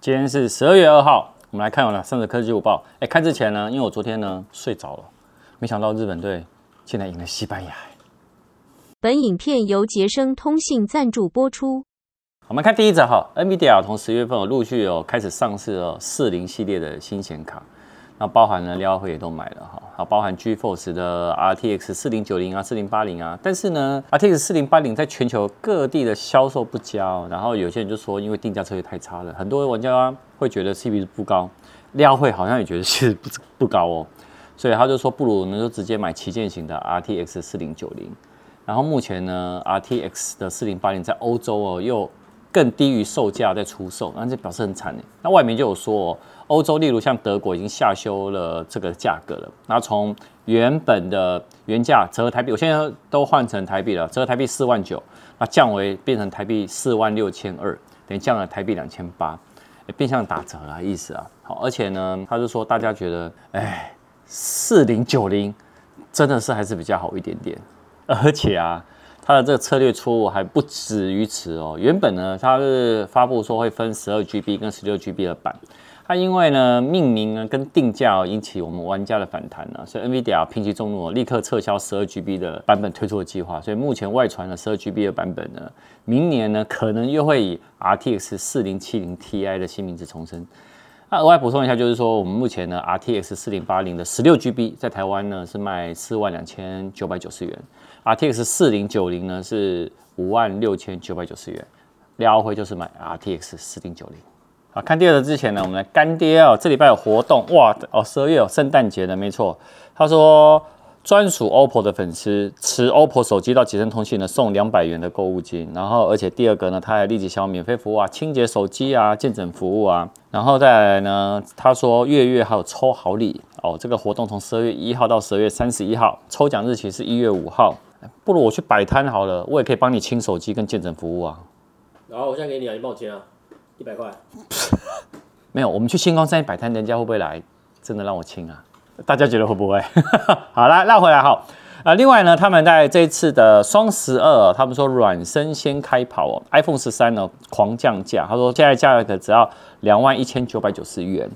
[0.00, 2.82] 今天是十二月二号，我们来看完了上次科技午报。
[3.00, 5.04] 哎，看之前呢，因为我昨天呢睡着了，
[5.58, 6.42] 没想到日本队
[6.86, 7.70] 竟然赢了西班牙。
[8.98, 11.84] 本影片由杰生通信赞助播出。
[12.48, 17.62] 我们看第一则哈，NVIDIA 从十月份陆续有开始上市了四零系列的新显卡。
[18.22, 31.48] 那包含了廖辉也都买了哈，好，包含 GeForce 的 RTX 四零九零啊、四零八零啊，但是呢，RTX 四零八零在全球各地的销售不佳，然后有些人就说，因为定价策略太差了，很多玩家会觉得 CP 值不高，
[31.92, 34.06] 廖辉好像也觉得 其实不不高哦，
[34.54, 38.14] 所以他就说不如呢就直接买旗舰型的 RTX 四零九零，
[38.66, 42.10] 然后目前呢，RTX 的四零八零在欧洲哦又
[42.52, 44.94] 更低于售价在出售，那就表示很惨。
[45.22, 46.18] 那外面就有说哦。
[46.50, 49.48] 欧洲，例如像德国，已经下修了这个价格了。
[49.68, 50.12] 那从
[50.46, 55.00] 原本的原价折合台币，我现在都换成台币了，折合台币四万九，
[55.38, 59.38] 那降为变成台币四万六千二，等于降了台币两千八，
[59.96, 61.24] 变相打折了意思啊。
[61.44, 63.94] 好，而且呢，他就说大家觉得，哎，
[64.26, 65.54] 四零九零
[66.12, 67.56] 真的是还是比较好一点点。
[68.06, 68.84] 而且啊，
[69.22, 71.76] 它的这个策略错误还不止于此哦。
[71.78, 75.54] 原本呢，它是发布说会分十二 GB 跟十六 GB 的版。
[76.06, 83.60] 它因为呢命名呢跟定价引起我们玩家的反弹呢，所以 NVIDIA 平息众怒，立刻撤销十二 GB 的版本推出的计划。
[83.60, 85.70] 所以目前外传的十二 GB 的版本呢，
[86.04, 90.44] 明年呢可能又会以 RTX 四零七零 Ti 的新名字重生。
[91.08, 97.56] 那额外补充一下，就是说我们目前呢 RTX 四零八零的十六 GB 在台湾呢是卖四万两千九百九十元
[98.04, 101.64] ，RTX 四零九零呢是五万六千九百九十元。
[102.16, 104.16] 廖辉就是买 RTX 四零九零。
[104.72, 109.58] 好，看第二个之前呢，我们来干爹哦，这礼拜有活动哇哦，十二月有圣诞节的，没错。
[109.94, 110.62] 他说
[111.02, 115.68] 专属 OPPO 的粉丝持 OPPO 手机到捷成通信呢，送两百元的购物金。
[115.74, 120.06] 然后，而且第二个呢，他还立即销免费服务啊，清洁手机啊，健诊服务啊。
[120.30, 127.74] 然后再来呢，他说月月还有抽好礼哦，这个活动从十二月一号到十二月三十一号，抽奖日期是一月五号。
[128.24, 131.38] 不如我去摆摊好了，我也可以帮你清手机跟健诊服务啊。
[132.08, 133.20] 然后我现在给你啊，你帮我签啊。
[133.78, 134.10] 一百块，
[135.52, 135.68] 没有。
[135.68, 137.42] 我们去星光三越摆摊，人家会不会来？
[137.80, 138.62] 真的让我清啊！
[139.06, 139.82] 大家觉得会不会？
[140.52, 141.42] 好啦，绕回来哈。
[141.82, 149.48] 啊，另外呢，他们在这一次的双十二，他们说软身先开跑哦，iPhone 十三呢狂降价，他说现在价格只要
[149.80, 151.30] 两万一千九百九十元。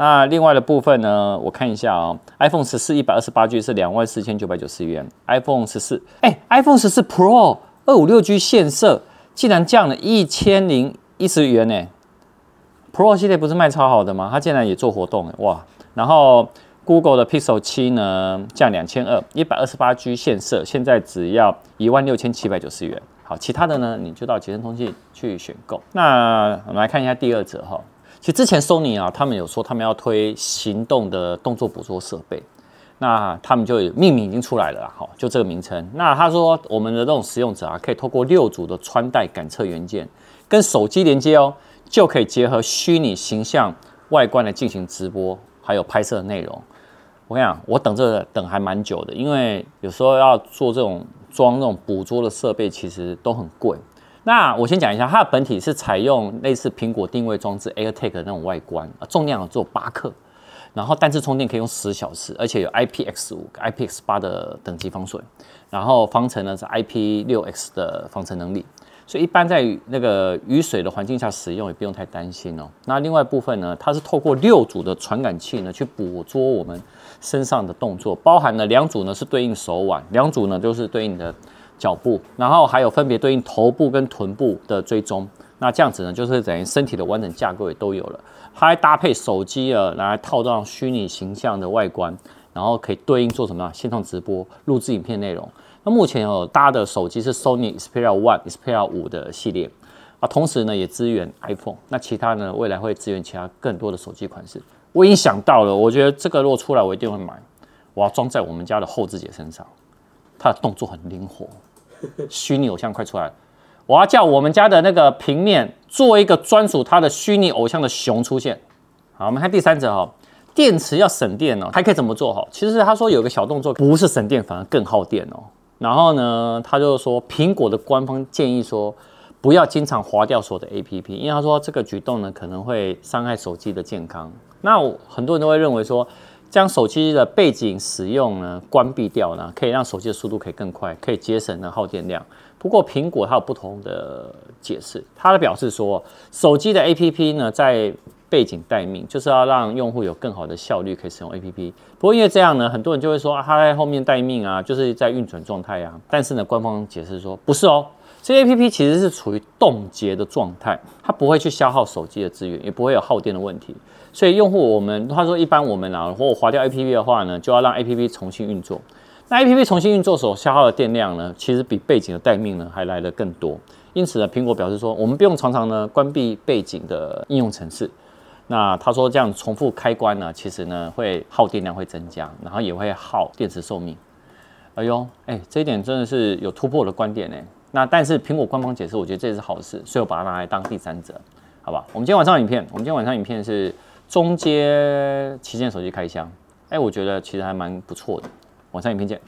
[0.00, 9.02] 那另外的部分呢，我看一下啊、哦，iPhone 十四一百二十八 G 是两万四千九百九十元，iPhone 十四，哎，iPhone 十四 Pro 二五六 G 线色
[9.34, 10.94] 竟然降了一千零。
[11.18, 11.86] 一十元呢
[12.94, 14.30] ，Pro 系列不是卖超好的吗？
[14.32, 15.62] 它竟然也做活动哇！
[15.92, 16.48] 然后
[16.86, 23.02] Google 的 Pixel 七呢，降两千二，一百二十八 G 线色，现在只要一万六千七百九十元。
[23.22, 25.78] 好，其他的呢，你就到捷成通信去选购。
[25.92, 27.78] 那我们来看一下第二者哈。
[28.20, 32.42] 其实之前 Sony 啊，他们有说他们要推行动的动作捕捉设备，
[32.98, 35.88] 那他们就命名已经出来了，好，就这个名称。
[35.94, 40.06] 那他说我们的这种使用者啊，可以透过六组的穿戴感测元件。
[40.46, 41.54] 跟手机连接哦，
[41.88, 43.72] 就可以结合虚拟形象
[44.08, 46.62] 外观来进行直播，还有拍摄内容。
[47.28, 53.78] 我跟你讲，我等这个等还蛮久的，因为有时候要做这种装那种捕捉的设备，其实都很贵。
[54.24, 60.12] 那我先讲一下，它的本体是采用类似苹果定位装置 AirTag 的那种外观，重量只有八克，
[60.74, 65.20] 然后单次充电可以用十小时，而且有 IPX 五、IPX 八的等级防水，
[65.70, 68.64] 然后防尘呢是 IP 六 X 的防尘能力。
[69.06, 72.68] 所以一般在那个雨水的环境下使用也不用太担心哦。
[72.84, 76.80] 那另外部分呢，它是透过六组的传感器呢去捕捉我们
[77.20, 81.34] 身上的动作，包含了两组呢是对应手腕，两组呢就是对应的
[81.80, 85.26] 脚步，然后还有分别对应头部跟臀部的追踪。
[85.58, 88.20] 那这样子呢，就是等于身体的完整架构也都有了。
[88.54, 92.16] 它还搭配手机啊，拿来套上虚拟形象的外观，
[92.52, 93.70] 然后可以对应做什么？
[93.72, 95.48] 线上直播、录制影片内容。
[95.82, 99.70] 那目前有搭的手机是 Sony Xperia One、Xperia 五的系列
[100.20, 101.76] 啊，同时呢也支援 iPhone。
[101.88, 104.60] 那其他呢，未来会支援其他更多的手机款式。
[104.92, 107.40] 我已经想到了，我觉得这个如果出来，我一定会买。
[107.94, 109.66] 我要装在我们家的后置姐身上，
[110.38, 111.46] 它的动作很灵活。
[112.28, 113.32] 虚拟偶像快出来，
[113.86, 118.60] 我要叫我们家的那个平面做一个专属它的虚拟偶像的熊出现。
[119.14, 120.10] 好，我们看第三者哈，
[120.54, 122.46] 电池要省电哦，还可以怎么做哈？
[122.50, 125.42] 其实他说有个小动作，不是省电，反而更耗电哦。
[125.78, 128.94] 然后呢，他就说苹果的官方建议说，
[129.40, 134.30] 不要经常划掉所有的 APP，因为他说这个举动呢可能会伤害手机的健康。
[134.62, 136.06] 那很多人都会认为说，
[136.50, 142.20] 将手机的背景使用呢关闭掉呢，可以让手机的速度可以更快，可以节省呢耗电量。
[142.58, 147.90] 不过苹果它有不同的解释，它的表示说，手机的 APP 呢在
[148.28, 151.72] 背景待命，就是要让用户有更好的效率可以使用 APP。
[151.98, 155.98] 不过因为这样呢，很多人就会说，啊，它在后面待命啊，就是在运转状态啊。
[156.08, 157.86] 但是呢，官方解释说不是哦，
[158.22, 163.74] 这 APP 其实是处于冻结的状态，它不会去消耗手机的资源，也不会有耗电的问题。
[164.12, 168.80] 所以用户我们他说一般我们啊，如果划掉 APP 的话呢，就要让 APP 重新运作。
[169.32, 173.56] 那 A P P 重新运作所消耗的电量呢，其实比背景的待命呢还来得更多。
[173.92, 177.88] 因此呢，苹果表示说，我们不用常常呢关闭背景的应用程式。
[178.48, 183.96] 那他说这样重复开关呢，其实呢会耗电量会增加，然后也会耗电池寿命。
[184.74, 187.36] 哎呦，哎，这一点真的是有突破的观点呢。
[187.72, 191.14] 那但是苹果官方解释，我觉得这是好事，所以我把它拿来当第三者，
[191.62, 191.84] 好吧？
[191.92, 193.74] 我们今天晚上影片，我们今天晚上影片是
[194.08, 196.30] 中阶旗舰手机开箱。
[196.68, 198.28] 哎，我觉得其实还蛮不错的。
[198.72, 199.20] 晚上影片见。